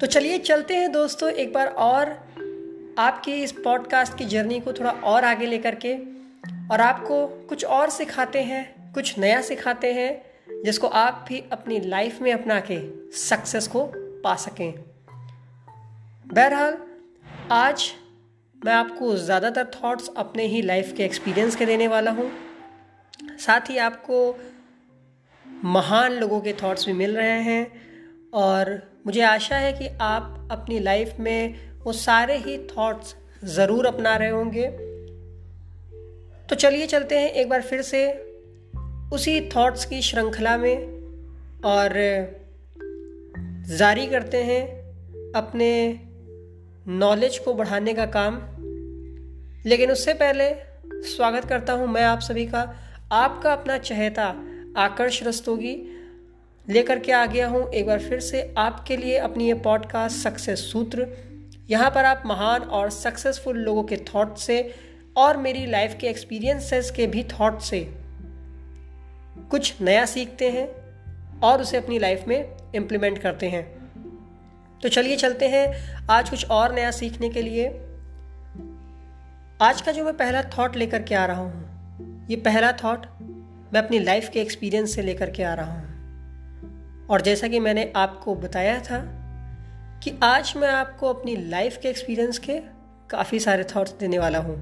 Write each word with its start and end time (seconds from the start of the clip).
तो 0.00 0.06
चलिए 0.06 0.38
चलते 0.38 0.76
हैं 0.76 0.92
दोस्तों, 0.92 1.30
एक 1.30 1.52
बार 1.52 1.66
और 1.66 2.10
आपकी 2.98 3.32
इस 3.32 3.52
पॉडकास्ट 3.52 4.18
की 4.18 4.24
जर्नी 4.24 4.60
को 4.60 4.72
थोड़ा 4.72 4.90
और 4.90 5.24
आगे 5.24 5.46
लेकर 5.46 5.74
के। 5.74 5.94
और 6.68 6.80
आपको 6.80 7.26
कुछ 7.26 7.64
और 7.64 7.90
सिखाते 7.90 8.42
हैं, 8.42 8.92
कुछ 8.92 9.18
नया 9.18 9.40
सिखाते 9.42 9.92
हैं, 9.92 10.22
जिसको 10.64 10.86
आप 10.86 11.24
भी 11.28 11.42
अपनी 11.52 11.80
लाइफ 11.80 12.22
में 12.22 12.32
अपना 12.32 12.60
के 12.70 12.78
सक्सेस 13.12 13.66
को 13.66 13.92
पा 13.96 14.34
सकें। 14.36 14.72
बहरहाल, 16.26 16.78
आज 17.50 17.92
मैं 18.64 18.72
आपको 18.72 19.16
ज़्यादातर 19.16 19.64
थॉट्स 19.64 20.10
अपने 20.16 20.46
ही 20.46 20.62
लाइफ 20.62 20.92
के 20.96 21.04
एक्सपीरियंस 21.04 21.56
के 21.56 21.66
देने 21.66 21.88
वाला 21.88 22.10
हूँ। 22.10 22.30
साथ 23.38 23.70
ही 23.70 23.78
आपको 23.78 24.38
महान 25.64 26.12
लोगों 26.12 26.40
के 26.40 26.52
थॉट्स 26.52 26.86
भी 26.86 26.92
मिल 26.92 27.16
रहे 27.16 27.40
हैं 27.42 27.72
और 28.34 28.89
मुझे 29.10 29.22
आशा 29.22 29.56
है 29.56 29.72
कि 29.72 29.86
आप 30.00 30.48
अपनी 30.50 30.78
लाइफ 30.78 31.14
में 31.20 31.54
वो 31.84 31.92
सारे 31.92 32.36
ही 32.36 32.58
थॉट्स 32.58 33.14
ज़रूर 33.44 33.86
अपना 33.86 34.16
रहे 34.16 34.28
होंगे। 34.28 34.66
तो 36.48 36.54
चलिए 36.54 36.86
चलते 36.86 37.18
हैं 37.18 37.30
एक 37.30 37.48
बार 37.48 37.62
फिर 37.62 37.82
से 37.82 38.02
उसी 39.12 39.40
थॉट्स 39.56 39.84
की 39.84 40.02
श्रृंखला 40.02 40.56
में 40.56 40.76
और 41.64 41.94
जारी 43.68 44.06
करते 44.06 44.42
हैं 44.44 44.62
अपने 45.32 46.00
नॉलेज 46.88 47.38
को 47.38 47.54
बढ़ाने 47.54 47.94
का 47.94 48.06
काम। 48.06 48.36
लेकिन 49.66 49.90
उससे 49.90 50.14
पहले 50.14 50.50
स्वागत 51.08 51.44
करता 51.44 51.72
हूँ 51.72 51.88
मैं 51.88 52.04
आप 52.04 52.20
सभी 52.20 52.46
का। 52.46 52.76
आपका 53.12 53.52
अपना 53.52 53.78
चहेता 53.78 54.34
आकर्ष 54.76 55.22
रस्तोगी 55.22 55.76
लेकर 56.70 56.98
के 56.98 57.12
आ 57.12 57.24
गया 57.26 57.46
हूँ 57.48 57.68
एक 57.70 57.86
बार 57.86 57.98
फिर 57.98 58.20
से 58.20 58.42
आपके 58.58 58.96
लिए 58.96 59.16
अपनी 59.18 59.46
ये 59.46 59.54
पॉडकास्ट 59.54 60.16
सक्सेस 60.16 60.60
सूत्र 60.72 61.06
यहाँ 61.70 61.90
पर 61.90 62.04
आप 62.04 62.22
महान 62.26 62.60
और 62.60 62.90
सक्सेसफुल 62.90 63.56
लोगों 63.56 63.82
के 63.84 63.96
थॉट 63.96 64.36
से 64.36 64.74
और 65.16 65.36
मेरी 65.36 65.66
लाइफ 65.66 65.96
के 66.00 66.06
एक्सपीरियंसेस 66.06 66.90
के 66.90 67.06
भी 67.06 67.24
थॉट 67.24 67.60
से 67.60 67.80
कुछ 69.50 69.80
नया 69.80 70.04
सीखते 70.06 70.50
हैं 70.50 70.68
और 71.40 71.60
उसे 71.60 71.76
अपनी 71.76 71.98
लाइफ 71.98 72.24
में 72.28 72.56
इम्प्लीमेंट 72.74 73.18
करते 73.18 73.48
हैं। 73.48 73.64
तो 74.82 74.88
चलिए 74.88 75.16
चलते 75.16 75.48
हैं 75.48 75.66
आज 76.10 76.30
कुछ 76.30 76.50
और 76.50 76.74
नया 76.74 76.90
सीखने 76.90 77.28
के 77.28 77.42
लिए। 77.42 77.68
आज 79.62 79.80
का 79.80 79.92
जो 79.92 80.04
मैं 80.04 80.16
पहला 80.16 80.42
थॉट 80.58 80.76
लेकर 80.76 81.02
के 81.02 81.14
आ 81.14 81.24
रहा 81.26 81.40
हूँ, 81.40 82.26
ये 82.30 82.36
पहला 82.36 82.72
थॉट 82.84 83.06
मैं 83.72 83.82
अपनी 83.82 83.98
लाइफ 83.98 84.28
के 84.28 84.40
एक्सपीरियंस 84.40 84.94
से 84.94 85.02
लेकर 85.02 85.30
के 85.30 85.42
आ 85.42 85.54
रहा 85.54 85.72
हूँ। 85.72 85.89
और 87.10 87.20
जैसा 87.20 87.48
कि 87.48 87.58
मैंने 87.60 87.92
आपको 87.96 88.34
बताया 88.34 88.78
था 88.80 88.98
कि 90.02 90.12
आज 90.22 90.52
मैं 90.56 90.68
आपको 90.68 91.08
अपनी 91.08 91.36
लाइफ 91.36 91.76
के 91.76 91.88
एक्सपीरियंस 91.88 92.38
के 92.38 92.58
काफ़ी 93.10 93.40
सारे 93.40 93.64
थॉट्स 93.64 93.92
देने 93.92 94.18
वाला 94.18 94.38
हूँ। 94.38 94.56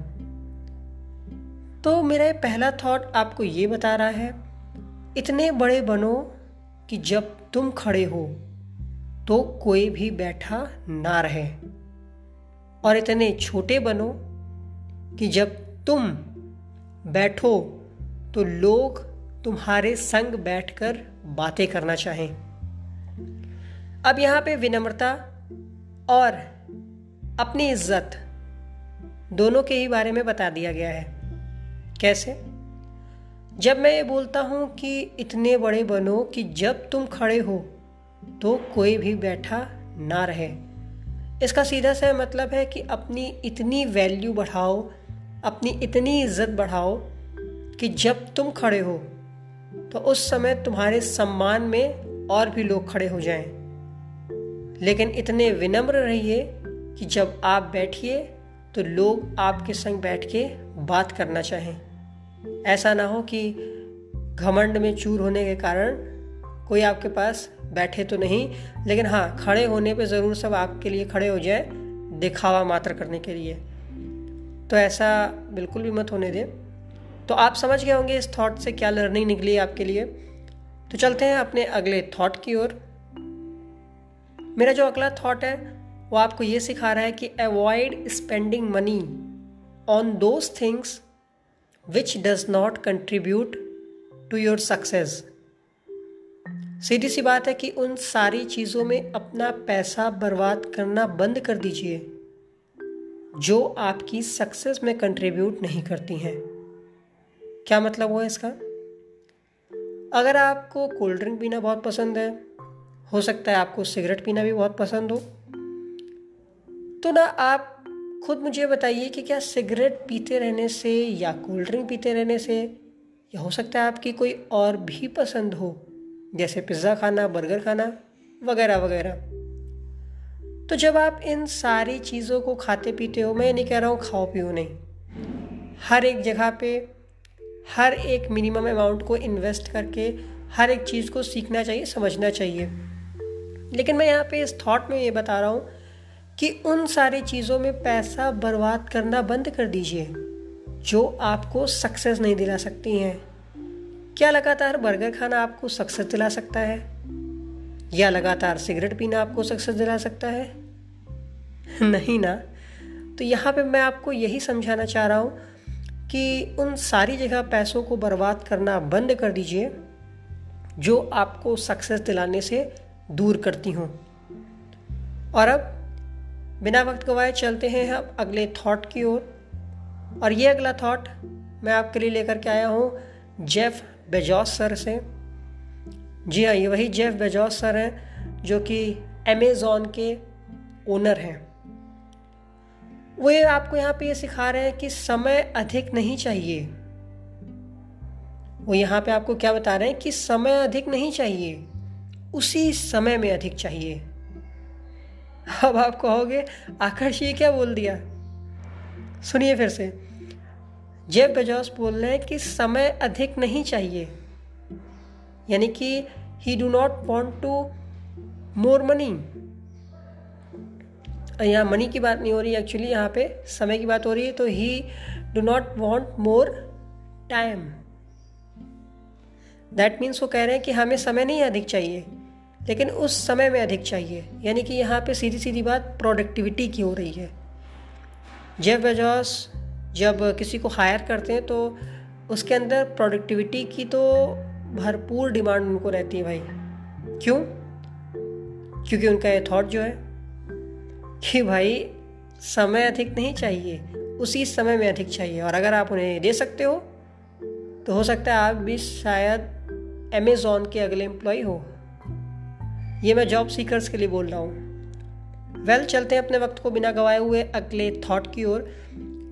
तो 1.83 2.01
मेरा 2.03 2.31
पहला 2.33 2.71
थॉट 2.71 3.11
आपको 3.15 3.43
ये 3.43 3.67
बता 3.67 3.95
रहा 3.95 4.07
है, 4.07 4.33
इतने 5.17 5.51
बड़े 5.51 5.81
बनो 5.81 6.15
कि 6.89 6.97
जब 6.97 7.35
तुम 7.53 7.71
खड़े 7.71 8.03
हो 8.03 8.25
तो 9.27 9.41
कोई 9.63 9.89
भी 9.89 10.11
बैठा 10.11 10.67
ना 10.89 11.19
रहे। 11.21 11.47
और 12.83 12.97
इतने 12.97 13.31
छोटे 13.31 13.79
बनो 13.79 14.11
कि 15.17 15.27
जब 15.27 15.55
तुम 15.85 16.09
बैठो 17.07 17.59
तो 18.33 18.43
लोग 18.43 19.08
तुम्हारे 19.43 19.95
संग 19.95 20.33
बैठकर 20.35 20.97
बातें 21.35 21.67
करना 21.67 21.95
चाहें। 21.95 22.29
अब 24.05 24.19
यहाँ 24.19 24.41
पे 24.41 24.55
विनम्रता 24.55 25.11
और 26.09 26.33
अपनी 27.39 27.69
इज़्ज़त 27.71 28.17
दोनों 29.33 29.63
के 29.63 29.75
ही 29.75 29.87
बारे 29.87 30.11
में 30.11 30.25
बता 30.25 30.49
दिया 30.49 30.71
गया 30.71 30.89
है। 30.89 31.03
कैसे? 32.01 32.31
जब 33.59 33.79
मैं 33.79 33.91
ये 33.91 34.03
बोलता 34.03 34.39
हूँ 34.41 34.67
कि 34.75 34.99
इतने 35.19 35.57
बड़े 35.57 35.83
बनो 35.83 36.23
कि 36.23 36.43
जब 36.53 36.89
तुम 36.89 37.05
खड़े 37.05 37.37
हो 37.39 37.57
तो 38.41 38.55
कोई 38.75 38.97
भी 38.97 39.13
बैठा 39.15 39.67
ना 39.97 40.23
रहे। 40.25 40.49
इसका 41.43 41.63
सीधा 41.63 41.93
सा 41.93 42.11
मतलब 42.13 42.53
है 42.53 42.65
कि 42.65 42.81
अपनी 42.81 43.25
इतनी 43.45 43.85
वैल्यू 43.85 44.33
बढ़ाओ, 44.33 44.81
अपनी 45.43 45.69
इतनी 45.83 46.21
इज़्ज़त 46.21 46.49
बढ़ाओ 46.49 46.97
कि 47.79 47.87
जब 47.87 48.25
तुम 48.33 48.51
खड़े 48.51 48.79
हो 48.79 48.97
तो 49.91 49.99
उस 49.99 50.29
समय 50.29 50.55
तुम्हारे 50.55 51.01
सम्मान 51.01 51.61
में 51.61 52.27
और 52.27 52.49
भी 52.49 52.63
लोग 52.63 52.91
खड़े 52.91 53.07
हो 53.07 53.21
जाएँ। 53.21 53.45
लेकिन 54.81 55.09
इतने 55.09 55.51
विनम्र 55.51 55.95
रहिए 55.95 56.53
कि 56.67 57.05
जब 57.05 57.41
आप 57.43 57.63
बैठिए 57.63 58.19
तो 58.75 58.83
लोग 58.83 59.35
आपके 59.39 59.73
संग 59.73 60.01
बैठ 60.01 60.25
के 60.25 60.45
बात 60.81 61.11
करना 61.11 61.41
चाहें। 61.41 61.81
ऐसा 62.65 62.93
ना 62.93 63.05
हो 63.05 63.21
कि 63.21 63.51
घमंड 64.35 64.77
में 64.77 64.95
चूर 64.95 65.21
होने 65.21 65.45
के 65.45 65.55
कारण 65.55 65.97
कोई 66.67 66.81
आपके 66.81 67.09
पास 67.09 67.49
बैठे 67.73 68.03
तो 68.03 68.17
नहीं, 68.17 68.55
लेकिन 68.87 69.05
हाँ 69.05 69.37
खड़े 69.39 69.65
होने 69.65 69.93
पे 69.93 70.05
ज़रूर 70.05 70.35
सब 70.35 70.53
आपके 70.53 70.89
लिए 70.89 71.05
खड़े 71.05 71.27
हो 71.27 71.39
जाए, 71.39 71.69
दिखावा 72.19 72.63
मात्र 72.63 72.93
करने 72.93 73.19
के 73.19 73.33
लिए। 73.33 73.53
तो 74.69 74.77
ऐसा 74.77 75.27
बिल्कुल 75.51 75.81
भी 75.81 75.91
मत 75.91 76.11
होने 76.11 76.31
दें। 76.31 76.68
तो 77.29 77.35
आप 77.35 77.55
समझ 77.55 77.83
गए 77.85 77.91
होंगे 77.91 78.17
इस 78.17 78.27
थॉट 78.37 78.57
से 78.59 78.71
क्या 78.71 78.89
लर्निंग 78.89 79.25
निकली 79.27 79.57
आपके 79.57 79.85
लिए। 79.85 80.05
तो 80.91 80.97
चलते 80.97 81.25
हैं 81.25 81.35
अपने 81.37 81.63
अगले 81.63 82.01
थॉट 82.01 82.43
की 82.43 82.55
ओर। 82.55 82.73
मेरा 84.57 84.73
जो 84.73 84.85
अगला 84.85 85.09
थॉट 85.09 85.43
है, 85.43 85.55
वो 86.09 86.17
आपको 86.17 86.43
ये 86.43 86.59
सिखा 86.59 86.93
रहा 86.93 87.03
है 87.03 87.11
कि 87.11 87.27
avoid 87.27 88.07
spending 88.07 88.69
money 88.69 88.99
on 89.89 90.11
those 90.17 90.49
things 90.61 91.01
which 91.89 92.17
does 92.17 92.45
not 92.49 92.77
contribute 92.77 93.55
to 94.31 94.37
your 94.37 94.59
success 94.59 95.23
सीधी 96.87 97.09
सी 97.09 97.21
बात 97.21 97.47
है 97.47 97.53
कि 97.53 97.69
उन 97.69 97.95
सारी 97.95 98.45
चीज़ों 98.45 98.85
में 98.85 99.11
अपना 99.11 99.51
पैसा 99.51 100.09
बर्बाद 100.09 100.71
करना 100.75 101.07
बंद 101.07 101.39
कर 101.39 101.57
दीजिए, 101.57 101.99
जो 103.39 103.75
आपकी 103.79 104.21
सक्सेस 104.21 104.79
में 104.83 104.97
कंट्रीब्यूट 104.97 105.61
नहीं 105.61 105.83
करती 105.83 106.17
हैं। 106.17 106.48
क्या 107.69 107.79
मतलब 107.79 108.11
हुआ 108.11 108.23
इसका? 108.25 108.47
अगर 110.19 110.37
आपको 110.37 110.87
कोल्ड 110.87 111.19
ड्रिंक 111.19 111.39
पीना 111.39 111.59
बहुत 111.59 111.83
पसंद 111.83 112.17
है, 112.17 112.29
हो 113.13 113.21
सकता 113.21 113.51
है 113.51 113.57
आपको 113.57 113.83
सिगरेट 113.83 114.25
पीना 114.25 114.43
भी 114.43 114.53
बहुत 114.53 114.77
पसंद 114.77 115.11
हो। 115.11 115.17
तो 117.03 117.11
ना 117.11 117.23
आप 117.23 117.83
खुद 118.25 118.39
मुझे 118.39 118.67
बताइए 118.67 119.09
कि 119.09 119.21
क्या 119.21 119.39
सिगरेट 119.39 119.93
पीते 120.09 120.39
रहने 120.39 120.67
से 120.69 121.05
या 121.05 121.31
कोल्ड 121.31 121.67
ड्रिंक 121.67 121.89
पीते 121.89 122.13
रहने 122.13 122.39
से 122.39 122.61
या 123.33 123.41
हो 123.41 123.49
सकता 123.49 123.81
है 123.81 123.87
आपकी 123.87 124.11
कोई 124.11 124.33
और 124.51 124.77
भी 124.77 125.07
पसंद 125.07 125.53
हो, 125.53 125.75
जैसे 126.35 126.61
पिज़्ज़ा 126.61 126.95
खाना 126.95 127.27
बर्गर 127.27 127.59
खाना, 127.59 127.97
वगैरह 128.43 128.77
वगैरह। 128.77 129.11
तो 130.67 130.75
जब 130.75 130.97
आप 130.97 131.21
इन 131.23 131.45
सारी 131.45 131.99
चीज़ों 131.99 132.41
को 132.41 132.55
खाते 132.55 132.91
पीते 132.91 133.21
हो, 133.21 133.33
मैं 133.33 133.53
नहीं 133.53 133.65
कह 133.65 133.79
रहा 133.79 133.89
हूँ 133.89 133.99
खाओ 134.01 134.25
पियो 134.25 134.51
नहीं। 134.51 134.77
हर 135.79 136.05
एक 136.05 136.21
जगह 136.21 136.49
पे 136.49 136.98
हर 137.75 137.93
एक 137.93 138.29
मिनिमम 138.29 138.69
अमाउंट 138.69 139.03
को 139.03 139.15
इन्वेस्ट 139.15 139.71
करके 139.71 140.13
हर 140.51 140.69
एक 140.69 140.83
चीज़ 140.83 141.11
को 141.11 141.23
सीखना 141.23 141.63
चाहिए, 141.63 141.85
समझना 141.85 142.29
चाहिए। 142.29 142.65
लेकिन 143.77 143.95
मैं 143.95 144.05
यहाँ 144.05 144.23
पे 144.23 144.41
इस 144.41 144.59
थॉट 144.67 144.89
में 144.89 145.01
ये 145.01 145.11
बता 145.11 145.39
रहा 145.39 145.49
हूँ 145.49 145.69
कि 146.39 146.61
उन 146.65 146.85
सारी 146.85 147.21
चीज़ों 147.21 147.59
में 147.59 147.83
पैसा 147.83 148.31
बर्बाद 148.31 148.89
करना 148.89 149.21
बंद 149.21 149.49
कर 149.49 149.67
दीजिए, 149.67 150.07
जो 150.83 151.17
आपको 151.21 151.67
सक्सेस 151.67 152.19
नहीं 152.19 152.35
दिला 152.35 152.57
सकती 152.57 152.99
हैं। 152.99 153.21
क्या 154.17 154.31
लगातार 154.31 154.77
बर्गर 154.77 155.11
खाना 155.11 155.39
आपको 155.39 155.67
सक्सेस 155.67 156.05
दिला 156.05 156.29
सकता 156.29 156.59
है? 156.59 156.99
या 157.93 158.09
लगातार 158.09 158.57
सिगरेट 158.57 158.99
पीना 158.99 159.21
आपको 159.21 159.43
सक्सेस 159.43 159.75
दिला 159.75 159.97
सकता 159.97 160.27
है? 160.27 160.51
नहीं 161.81 162.19
ना। 162.19 162.35
तो 163.17 163.23
यहाँ 163.23 163.53
पे 163.53 163.63
मैं 163.63 163.81
आपको 163.81 164.11
यही 164.11 164.39
समझाना 164.39 164.85
चाह 164.85 165.07
रहा 165.07 165.17
हूँ 165.17 165.39
कि 166.11 166.55
उन 166.59 166.75
सारी 166.75 167.17
जगह 167.17 167.41
पैसों 167.41 167.83
को 167.83 167.97
बर्बाद 167.97 168.43
करना 168.47 168.79
बंद 168.79 169.15
कर 169.15 169.31
दीजिए 169.31 169.71
जो 170.79 171.09
आपको 171.13 171.55
सक्सेस 171.55 171.99
दिलाने 171.99 172.41
से 172.41 172.75
दूर 173.11 173.37
करती 173.37 173.71
हूँ। 173.71 173.87
और 175.35 175.47
अब 175.47 175.59
बिना 176.63 176.81
वक्त 176.81 177.07
गवाए 177.07 177.31
चलते 177.31 177.69
हैं 177.69 177.91
अब 177.91 178.15
अगले 178.19 178.47
थॉट 178.47 178.85
की 178.85 179.03
ओर। 179.03 179.19
और, 180.23 180.31
ये 180.31 180.47
अगला 180.47 180.73
थॉट 180.73 181.09
मैं 181.63 181.73
आपके 181.73 181.99
लिए 181.99 182.09
लेकर 182.09 182.37
के 182.37 182.49
आया 182.49 182.67
हूँ 182.67 182.99
जेफ 183.41 183.83
बेजॉस 184.09 184.57
सर 184.57 184.75
से। 184.75 184.99
जी 186.27 186.45
हाँ 186.45 186.53
ये 186.55 186.67
वही 186.67 186.87
जेफ 186.87 187.13
बेजॉस 187.13 187.59
सर 187.59 187.77
हैं 187.77 188.43
जो 188.43 188.59
कि 188.59 188.93
अमेज़ॉन 189.27 189.85
के 189.85 190.17
ओनर 190.87 191.17
हैं। 191.17 191.48
वो 193.19 193.29
ये 193.29 193.43
आपको 193.43 193.77
यहाँ 193.77 193.93
पे 193.93 194.07
ये 194.07 194.15
सिखा 194.15 194.49
रहे 194.49 194.63
हैं 194.63 194.77
कि 194.77 194.89
समय 194.89 195.53
अधिक 195.55 195.93
नहीं 195.93 196.17
चाहिए। 196.17 196.61
वो 198.61 198.73
यहाँ 198.73 199.01
पे 199.01 199.11
आपको 199.11 199.35
क्या 199.35 199.53
बता 199.53 199.75
रहे 199.75 199.89
हैं 199.89 199.99
कि 199.99 200.11
समय 200.11 200.51
अधिक 200.51 200.87
नहीं 200.87 201.11
चाहिए, 201.11 201.65
उसी 202.33 202.73
समय 202.73 203.17
में 203.17 203.31
अधिक 203.31 203.55
चाहिए। 203.55 204.01
अब 205.63 205.77
आप 205.77 205.99
कहोगे 206.01 206.45
आकर्ष 206.81 207.21
ये 207.21 207.33
क्या 207.33 207.51
बोल 207.51 207.73
दिया? 207.73 207.95
सुनिए 209.21 209.55
फिर 209.55 209.69
से। 209.69 209.91
जेब 211.09 211.33
बेजॉस 211.33 211.71
बोल 211.77 211.93
रहे 211.93 212.11
हैं 212.11 212.25
कि 212.25 212.39
समय 212.39 212.89
अधिक 212.89 213.37
नहीं 213.37 213.63
चाहिए। 213.63 214.07
यानी 215.49 215.67
कि 215.67 216.07
he 216.39 216.55
do 216.55 216.69
not 216.69 216.91
want 217.05 217.41
to 217.41 217.71
more 218.57 218.83
money 218.83 219.11
यहाँ 221.43 221.65
मनी 221.65 221.87
की 221.87 221.99
बात 221.99 222.19
नहीं 222.19 222.33
हो 222.33 222.41
रही 222.41 222.55
एक्चुअली 222.55 222.87
यहाँ 222.87 223.09
पे 223.09 223.43
समय 223.47 223.77
की 223.77 223.85
बात 223.85 224.05
हो 224.05 224.13
रही 224.13 224.25
है 224.25 224.31
तो 224.31 224.45
he 224.45 224.83
do 225.33 225.41
not 225.41 225.77
want 225.77 226.07
more 226.19 226.49
time 227.29 227.59
that 229.71 230.01
means 230.01 230.21
वो 230.21 230.27
कह 230.27 230.43
रहे 230.45 230.55
हैं 230.55 230.63
कि 230.63 230.71
हमें 230.71 230.97
समय 230.97 231.25
नहीं 231.25 231.41
अधिक 231.43 231.65
चाहिए, 231.65 232.05
लेकिन 232.67 232.89
उस 232.89 233.27
समय 233.27 233.49
में 233.49 233.61
अधिक 233.61 233.81
चाहिए, 233.81 234.29
यानी 234.41 234.63
कि 234.63 234.73
यहाँ 234.73 234.99
पे 235.01 235.13
सीधी 235.13 235.37
सीधी 235.39 235.61
बात 235.61 235.95
प्रोडक्टिविटी 235.99 236.67
की 236.67 236.81
हो 236.81 236.93
रही 236.93 237.11
है। 237.11 237.29
जेफ 238.59 238.81
बेजॉस 238.81 239.51
जब 239.95 240.37
किसी 240.37 240.57
को 240.57 240.67
हायर 240.67 241.01
करते 241.01 241.33
हैं 241.33 241.45
तो 241.45 241.77
उसके 242.31 242.55
अंदर 242.55 242.83
प्रोडक्टिविटी 242.85 243.63
की 243.65 243.85
तो 243.85 244.01
भरपूर 244.73 245.31
डिमांड 245.31 245.67
उनको 245.67 245.89
रहती 245.89 246.17
है 246.17 246.23
भाई। 246.23 246.41
क्यों? 247.19 247.39
क्योंकि 248.83 249.07
उनका 249.07 249.29
ये 249.29 249.43
थॉट 249.51 249.67
जो 249.67 249.81
है 249.81 250.08
कि 251.23 251.41
भाई, 251.41 251.89
समय 252.41 252.83
अधिक 252.83 253.17
नहीं 253.17 253.33
चाहिए, 253.33 253.79
उसी 254.19 254.45
समय 254.45 254.77
में 254.77 254.87
अधिक 254.89 255.09
चाहिए। 255.09 255.41
और 255.41 255.53
अगर 255.53 255.73
आप 255.73 255.91
उन्हें 255.91 256.21
दे 256.21 256.33
सकते 256.33 256.63
हो 256.63 256.83
तो 257.85 257.93
हो 257.93 258.03
सकता 258.03 258.33
है 258.33 258.39
आप 258.39 258.55
भी 258.55 258.77
शायद 258.77 260.11
अमेज़ोन 260.15 260.65
के 260.65 260.79
अगले 260.79 261.05
एम्प्लॉय 261.05 261.41
हो। 261.41 261.65
ये 263.03 263.13
मैं 263.13 263.27
जॉब 263.27 263.47
सीकर्स 263.47 263.89
के 263.89 263.97
लिए 263.97 264.07
बोल 264.07 264.27
रहा 264.27 264.39
हूँ। 264.39 265.63
वेल 265.65 265.85
चलते 265.85 266.15
हैं 266.15 266.23
अपने 266.23 266.37
वक्त 266.37 266.59
को 266.63 266.71
बिना 266.71 266.91
गवाए 266.91 267.17
हुए 267.17 267.43
अगले 267.43 268.01
थॉट 268.09 268.33
की 268.35 268.43
ओर, 268.43 268.69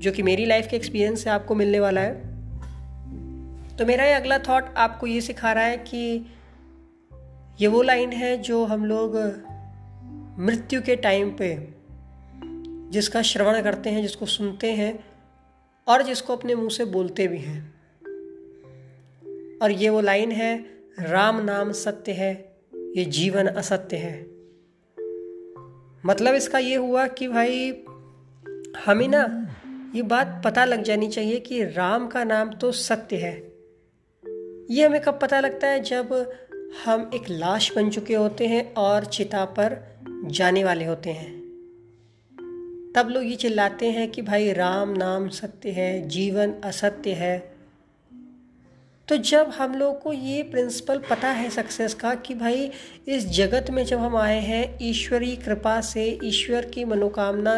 जो 0.02 0.12
कि 0.12 0.24
मेरी 0.24 0.46
लाइफ 0.46 0.68
के 0.68 0.76
एक्सपीरियंस 0.76 1.24
से 1.24 1.30
आपको 1.30 1.56
मिलने 1.56 1.80
वाला 1.80 2.02
है। 2.02 2.14
तो 3.78 3.86
मेरा 3.86 4.06
ये 4.06 4.14
अगला 4.14 4.40
थॉट 4.40 4.64
आपको 4.78 5.08
ये 5.08 5.22
सिखा 5.22 5.52
रहा 5.52 5.64
है 5.64 5.78
कि 5.78 6.26
ये 7.62 7.68
वो 7.68 7.82
लाइन 7.82 8.12
है 8.12 8.38
जो 8.38 8.66
हम 8.66 8.86
लोग 8.86 9.16
मृत्यु 10.40 10.82
के 10.82 10.96
टाइम 10.96 11.32
पे 11.32 11.77
जिसका 12.90 13.22
श्रवण 13.22 13.62
करते 13.62 13.90
हैं, 13.90 14.02
जिसको 14.02 14.26
सुनते 14.26 14.72
हैं 14.72 15.04
और 15.88 16.04
जिसको 16.04 16.36
अपने 16.36 16.56
मुँह 16.56 16.70
से 16.70 16.86
बोलते 16.86 17.28
भी 17.28 17.38
हैं। 17.38 17.78
और 19.62 19.72
ये 19.72 19.90
वो 19.90 20.02
लाइन 20.02 20.32
है, 20.32 20.66
राम 21.00 21.44
नाम 21.44 21.72
सत्य 21.72 22.12
है, 22.12 22.58
ये 22.76 23.06
जीवन 23.06 23.48
असत्य 23.48 23.98
है। 23.98 24.22
मतलब 26.06 26.34
इसका 26.36 26.60
ये 26.60 26.76
हुआ 26.76 27.08
कि 27.08 27.28
भाई, 27.28 27.72
हमें 28.86 29.08
ना 29.08 29.48
ये 29.96 30.02
बात 30.02 30.42
पता 30.46 30.66
लग 30.66 30.84
जानी 30.84 31.08
चाहिए 31.08 31.40
कि 31.40 31.64
राम 31.64 32.08
का 32.08 32.24
नाम 32.24 32.50
तो 32.50 32.72
सत्य 32.72 33.16
है। 33.16 33.54
ये 34.72 34.86
हमें 34.86 35.02
कब 35.02 35.20
पता 35.22 35.40
लगता 35.40 35.68
है? 35.68 35.80
जब 35.80 36.34
हम 36.86 37.12
एक 37.14 37.24
लाश 37.30 37.76
बन 37.76 37.90
चुके 37.90 38.14
होते 38.14 38.48
हैं 38.48 38.74
और 38.74 39.06
चिता 39.06 39.46
पर 39.46 39.98
जाने 40.26 40.64
वाले 40.64 40.86
होते 40.86 41.10
हैं। 41.10 41.37
तब 42.98 43.10
लोग 43.10 43.24
ये 43.24 43.36
चिल्लाते 43.36 43.90
हैं 43.92 44.12
कि 44.12 44.22
भाई 44.22 44.54
राम 44.54 44.90
नाम 44.90 45.28
सत्य 45.30 45.72
है, 45.72 46.08
जीवन 46.08 46.54
असत्य 46.64 47.12
है। 47.14 47.38
तो 49.08 49.18
जब 49.18 49.50
हम 49.50 49.76
लोग 49.76 50.02
को 50.02 50.14
ये 50.14 50.42
प्रिंसिपल 50.44 51.02
पता 51.10 51.28
है 51.28 51.50
सक्सेस 51.50 51.94
का 51.94 52.16
कि 52.16 52.36
भाई 52.36 52.72
इस 53.08 53.28
जगत 53.28 53.70
में 53.70 53.86
जब 53.86 54.00
हम 54.00 54.18
आए 54.18 54.40
हैं, 54.40 54.78
ईश्वरी 54.82 55.36
कृपा 55.36 55.82
से, 55.82 56.20
ईश्वर 56.24 56.66
की 56.66 56.86
मनोकामना 56.86 57.56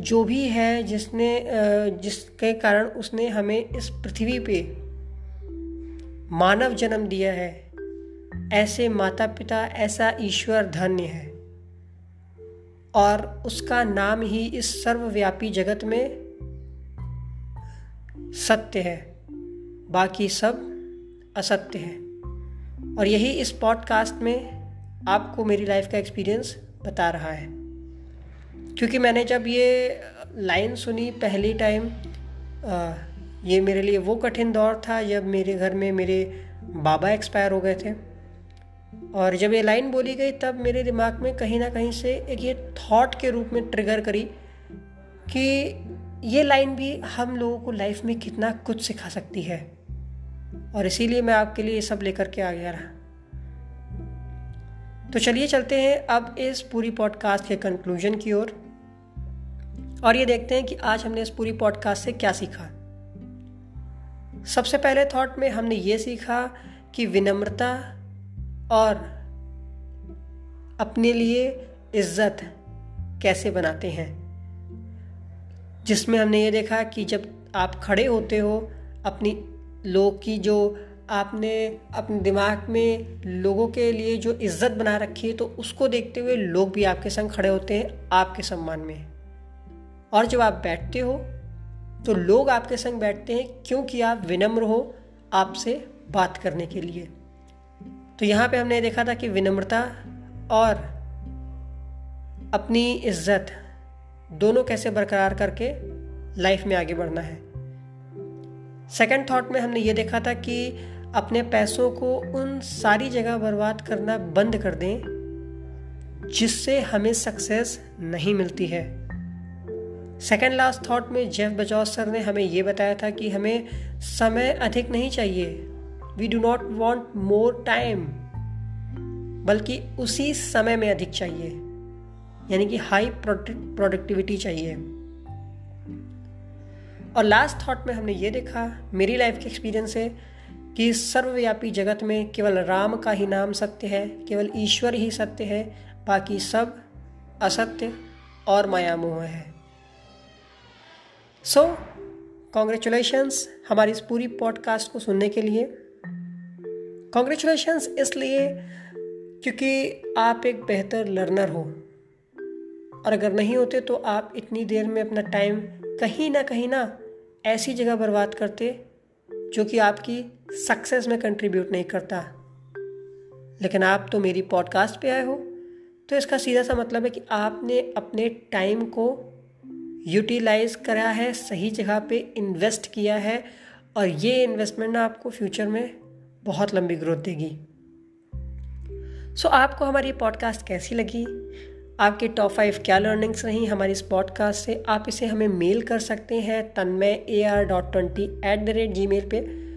जो 0.00 0.24
भी 0.24 0.42
है, 0.48 0.82
जिसने 0.82 1.46
जिसके 2.02 2.52
कारण 2.52 2.86
उसने 2.86 3.28
हमें 3.28 3.68
इस 3.68 3.88
पृथ्वी 3.90 4.38
पे 4.38 4.62
मानव 6.36 6.74
जन्म 6.74 7.06
दिया 7.06 7.32
है, 7.32 7.50
ऐसे 8.52 8.88
माता 8.88 9.26
पिता 9.26 9.66
ऐसा 9.66 10.16
ईश्वर 10.20 10.66
धन्य 10.66 11.04
है। 11.04 11.27
और 12.94 13.42
उसका 13.46 13.84
नाम 13.84 14.22
ही 14.22 14.46
इस 14.46 14.84
सर्वव्यापी 14.84 15.50
जगत 15.50 15.84
में 15.84 16.28
सत्य 18.32 18.80
है। 18.80 19.16
बाकी 19.90 20.28
सब 20.28 20.54
असत्य 21.36 21.78
है। 21.78 21.94
और 22.96 23.06
यही 23.06 23.30
इस 23.30 23.52
पॉडकास्ट 23.52 24.14
में 24.22 24.58
आपको 25.08 25.44
मेरी 25.44 25.64
लाइफ 25.64 25.88
का 25.92 25.98
एक्सपीरियंस 25.98 26.56
बता 26.84 27.10
रहा 27.10 27.30
है। 27.30 27.48
क्योंकि 28.74 28.98
मैंने 28.98 29.24
जब 29.24 29.44
ये 29.46 30.00
लाइन 30.34 30.74
सुनी 30.74 31.10
पहली 31.10 31.54
टाइम 31.54 31.84
ये 33.44 33.60
मेरे 33.60 33.82
लिए 33.82 33.98
वो 33.98 34.16
कठिन 34.16 34.52
दौर 34.52 34.82
था 34.88 35.02
जब 35.02 35.24
मेरे 35.24 35.54
घर 35.54 35.74
में 35.74 35.92
मेरे 35.92 36.44
बाबा 36.64 37.10
एक्सपायर 37.10 37.52
हो 37.52 37.60
गए 37.60 37.74
थे। 37.74 38.17
और 39.14 39.36
जब 39.36 39.52
ये 39.52 39.62
लाइन 39.62 39.90
बोली 39.90 40.14
गई 40.14 40.32
तब 40.32 40.54
मेरे 40.54 40.82
दिमाग 40.82 41.20
में 41.20 41.36
कहीं 41.36 41.60
ना 41.60 41.68
कहीं 41.68 41.92
से 41.92 42.26
एक 42.28 42.42
ये 42.42 42.74
थॉट 42.76 43.14
के 43.20 43.30
रूप 43.30 43.50
में 43.52 43.70
ट्रिगर 43.70 44.00
करी 44.00 44.30
कि 45.36 45.76
ये 46.24 46.42
लाइन 46.42 46.76
भी 46.76 47.00
हम 47.00 47.36
लोगों 47.36 47.58
को 47.60 47.70
लाइफ 47.70 48.04
में 48.04 48.20
कितना 48.20 48.52
कुछ 48.52 48.82
सिखा 48.82 49.08
सकती 49.08 49.42
है। 49.42 49.78
और 50.74 50.86
इसीलिए 50.86 51.22
मैं 51.22 51.34
आपके 51.34 51.62
लिए 51.62 51.74
ये 51.74 51.80
सब 51.80 52.00
लेकर 52.02 52.28
के 52.28 52.42
आ 52.42 52.52
गया 52.52 52.70
रहा। 52.70 52.94
तो 55.10 55.18
चलिए 55.18 55.46
चलते 55.46 55.80
हैं 55.80 56.06
अब 56.06 56.34
इस 56.38 56.60
पूरी 56.60 56.90
पॉडकास्ट 56.90 57.46
के 57.46 57.56
कंक्लूजन 57.56 58.14
की 58.14 58.32
ओर। 58.32 58.68
और, 60.04 60.16
ये 60.16 60.26
देखते 60.26 60.54
हैं 60.54 60.64
कि 60.64 60.74
आज 60.74 61.04
हमने 61.04 61.22
इस 61.22 61.30
पूरी 61.30 61.52
पॉडकास्ट 61.52 62.04
से 62.04 62.12
क्या 62.12 62.32
सीखा। 62.32 62.64
सबसे 64.44 64.78
पहले 64.78 65.04
थॉट 65.04 65.38
में 65.38 65.50
हमने 65.50 65.74
ये 65.74 65.98
सीखा 65.98 66.50
कि 66.94 67.06
विनम्रता 67.06 67.97
और 68.70 68.94
अपने 70.80 71.12
लिए 71.12 71.48
इज़्ज़त 71.94 72.40
कैसे 73.22 73.50
बनाते 73.50 73.90
हैं? 73.90 74.10
जिसमें 75.84 76.18
हमने 76.18 76.42
ये 76.44 76.50
देखा 76.50 76.82
कि 76.82 77.04
जब 77.04 77.26
आप 77.56 77.74
खड़े 77.74 78.04
होते 78.06 78.38
हो, 78.38 78.58
अपनी 79.06 79.36
लोग 79.86 80.22
की 80.22 80.38
जो 80.38 80.76
आपने 81.10 81.52
अपने 81.94 82.18
दिमाग 82.20 82.66
में 82.68 83.22
लोगों 83.26 83.66
के 83.68 83.90
लिए 83.92 84.16
जो 84.16 84.32
इज़्ज़त 84.32 84.72
बना 84.72 84.96
रखी 84.96 85.28
है 85.28 85.34
तो 85.34 85.44
उसको 85.58 85.88
देखते 85.88 86.20
हुए 86.20 86.36
लोग 86.36 86.72
भी 86.72 86.84
आपके 86.84 87.10
संग 87.10 87.30
खड़े 87.30 87.48
होते 87.48 87.78
हैं, 87.78 88.08
आपके 88.12 88.42
सम्मान 88.42 88.80
में। 88.80 89.06
और 90.12 90.26
जब 90.26 90.40
आप 90.40 90.60
बैठते 90.62 90.98
हो 90.98 91.16
तो 92.06 92.14
लोग 92.14 92.48
आपके 92.50 92.76
संग 92.76 93.00
बैठते 93.00 93.34
हैं, 93.34 93.48
क्योंकि 93.66 94.00
आप 94.00 94.26
विनम्र 94.26 94.62
हो 94.62 94.94
आपसे 95.32 95.84
बात 96.10 96.36
करने 96.36 96.66
के 96.66 96.80
लिए। 96.80 97.08
तो 98.18 98.26
यहाँ 98.26 98.48
पे 98.48 98.56
हमने 98.56 98.80
देखा 98.80 99.04
था 99.04 99.14
कि 99.14 99.28
विनम्रता 99.28 99.80
और 100.50 100.74
अपनी 102.54 102.92
इज़्ज़त 102.92 103.46
दोनों 104.32 104.64
कैसे 104.64 104.90
बरकरार 104.90 105.34
करके 105.34 105.70
लाइफ 106.42 106.66
में 106.66 106.76
आगे 106.76 106.94
बढ़ना 106.94 107.20
है। 107.20 107.36
सेकंड 108.88 109.30
थॉट 109.30 109.52
में 109.52 109.60
हमने 109.60 109.80
ये 109.80 109.92
देखा 109.92 110.20
था 110.20 110.32
कि 110.32 110.68
अपने 111.14 111.42
पैसों 111.42 111.90
को 111.90 112.14
उन 112.14 112.60
सारी 112.60 113.10
जगह 113.10 113.38
बर्बाद 113.38 113.80
करना 113.80 114.18
बंद 114.18 114.56
कर 114.56 114.74
दें, 114.74 115.00
जिससे 116.28 116.80
हमें 116.80 117.12
सक्सेस 117.12 117.80
नहीं 118.00 118.34
मिलती 118.34 118.66
है। 118.66 118.84
सेकेंड 120.20 120.54
लास्ट 120.54 120.90
थॉट 120.90 121.08
में 121.08 121.30
जेफ 121.30 121.52
बजौस 121.52 121.96
सर 121.96 122.06
ने 122.06 122.20
हमें 122.20 122.42
ये 122.42 122.62
बताया 122.62 122.94
था 122.94 123.10
कि 123.10 123.30
हमें 123.30 123.68
समय 124.00 124.50
अधिक 124.52 124.90
नहीं 124.90 125.10
चाहिए 125.10 125.67
we 126.18 126.28
do 126.28 126.40
not 126.40 126.62
want 126.62 127.16
more 127.16 127.64
time 127.66 128.06
बल्कि 129.46 129.78
उसी 129.98 130.34
समय 130.34 130.76
में 130.76 130.90
अधिक 130.90 131.10
चाहिए। 131.10 131.48
यानी 132.50 132.66
कि 132.66 132.76
हाई 132.76 133.10
प्रोडक्टिविटी 133.10 134.36
चाहिए। 134.36 134.74
और 137.16 137.24
लास्ट 137.24 137.68
थॉट 137.68 137.86
में 137.86 137.94
हमने 137.94 138.12
ये 138.12 138.30
देखा 138.30 138.90
मेरी 138.94 139.16
लाइफ 139.16 139.38
के 139.38 139.46
एक्सपीरियंस 139.46 139.92
से 139.92 140.16
कि 140.76 140.92
सर्वव्यापी 140.92 141.70
जगत 141.70 141.98
में 142.02 142.32
केवल 142.32 142.58
राम 142.58 142.96
का 142.96 143.10
ही 143.10 143.26
नाम 143.26 143.52
सत्य 143.52 143.86
है 143.86 144.08
केवल 144.08 144.50
ईश्वर 144.56 144.94
ही 144.94 145.10
सत्य 145.10 145.44
है 145.44 145.64
बाकी 146.08 146.38
सब 146.38 146.76
असत्य 147.42 147.92
और 148.48 148.70
मायामोह 148.70 149.22
है। 149.22 149.54
सो 151.44 151.60
so, 151.60 151.76
कॉन्ग्रेचुलेशंस 152.52 153.48
हमारी 153.68 153.92
इस 153.92 154.00
पूरी 154.00 154.26
पॉडकास्ट 154.26 154.92
को 154.92 154.98
सुनने 154.98 155.28
के 155.28 155.42
लिए। 155.42 155.78
कॉन्ग्रेचुलेशंस 157.14 157.88
इसलिए 157.88 158.48
क्योंकि 159.42 160.02
आप 160.18 160.46
एक 160.46 160.62
बेहतर 160.64 161.08
लर्नर 161.08 161.48
हो। 161.48 161.62
और 163.06 163.12
अगर 163.12 163.32
नहीं 163.32 163.56
होते 163.56 163.80
तो 163.80 163.94
आप 163.94 164.32
इतनी 164.36 164.64
देर 164.64 164.86
में 164.86 165.00
अपना 165.02 165.20
टाइम 165.20 165.60
कहीं 166.00 166.30
ना 166.30 166.42
कहीं 166.42 166.68
ना 166.68 166.98
ऐसी 167.46 167.74
जगह 167.74 167.96
बर्बाद 167.96 168.34
करते 168.34 168.84
जो 169.30 169.64
कि 169.64 169.78
आपकी 169.78 170.22
सक्सेस 170.66 171.08
में 171.08 171.18
कंट्रीब्यूट 171.20 171.70
नहीं 171.70 171.84
करता। 171.84 172.20
लेकिन 173.62 173.82
आप 173.82 174.08
तो 174.12 174.20
मेरी 174.20 174.42
पॉडकास्ट 174.42 175.00
पे 175.00 175.10
आए 175.10 175.24
हो। 175.24 175.34
तो 176.08 176.16
इसका 176.16 176.38
सीधा 176.38 176.62
सा 176.62 176.74
मतलब 176.74 177.04
है 177.04 177.10
कि 177.10 177.22
आपने 177.30 177.78
अपने 177.96 178.28
टाइम 178.28 178.84
को 178.84 179.06
यूटिलाइज 180.06 180.74
करा 180.76 181.08
है, 181.08 181.32
सही 181.32 181.70
जगह 181.70 181.98
पे 181.98 182.16
इन्वेस्ट 182.36 182.92
किया 182.92 183.16
है 183.16 183.44
और 183.96 184.06
ये 184.06 184.42
इन्वेस्टमेंट 184.44 184.92
ना 184.92 185.04
आपको 185.04 185.30
फ्यूचर 185.30 185.66
में 185.66 186.07
बहुत 186.44 186.74
लंबी 186.74 186.96
ग्रोथ 186.96 187.16
देगी। 187.16 187.58
सो 189.36 189.48
so, 189.48 189.54
आपको 189.54 189.84
हमारी 189.84 190.12
पॉडकास्ट 190.12 190.66
कैसी 190.66 190.94
लगी? 190.94 191.24
आपके 192.00 192.28
टॉप 192.28 192.50
फाइव 192.50 192.74
क्या 192.84 192.98
लर्निंग्स 192.98 193.44
रही 193.44 193.66
हमारी 193.66 193.92
इस 193.92 194.02
पॉडकास्ट 194.02 194.66
से? 194.66 194.82
आप 194.88 195.04
इसे 195.08 195.26
हमें 195.26 195.48
मेल 195.48 195.82
कर 195.82 195.98
सकते 195.98 196.34
हैं 196.34 196.74
Tanmay 196.74 197.24
A 197.28 197.42
R 197.42 197.64
dot 197.64 197.92
twenty 197.92 198.22
at 198.22 198.64
the 198.64 198.68
rate 198.68 198.90
Gmail 199.06 199.24
पर 199.34 199.68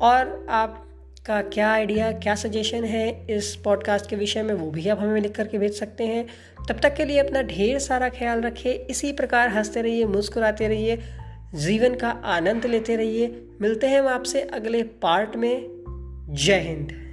और 0.00 0.46
आपका 0.50 1.42
क्या 1.42 1.70
आइडिया 1.70 2.12
क्या 2.12 2.34
सजेशन 2.34 2.84
है 2.84 3.26
इस 3.30 3.56
पॉडकास्ट 3.56 4.10
के 4.10 4.16
विषय 4.16 4.42
में 4.42 4.54
वो 4.54 4.70
भी 4.70 4.88
आप 4.88 5.00
हमें 5.00 5.20
लिख 5.20 5.32
करके 5.32 5.58
भेज 5.58 5.72
सकते 5.72 6.04
हैं। 6.04 6.26
तब 6.68 6.80
तक 6.82 6.94
के 6.94 7.04
लिए 7.04 7.18
अपना 7.18 7.42
ढेर 7.42 7.78
सारा 7.78 8.08
ख्याल 8.08 8.40
रखिए 8.40 8.72
इसी 8.72 9.12
प्रकार 9.12 9.48
हँसते 9.48 9.82
रहिए 9.82 10.04
मुस्कुराते 10.04 10.68
रहिए 10.68 11.02
जीवन 11.54 11.94
का 11.94 12.08
आनंद 12.08 12.66
लेते 12.66 12.96
रहिए। 12.96 13.48
मिलते 13.60 13.86
हैं 13.86 14.00
हम 14.00 14.08
आपसे 14.08 14.40
अगले 14.40 14.82
पार्ट 14.82 15.36
में। 15.36 15.75
जय 16.30 16.58
हिंद। 16.58 17.05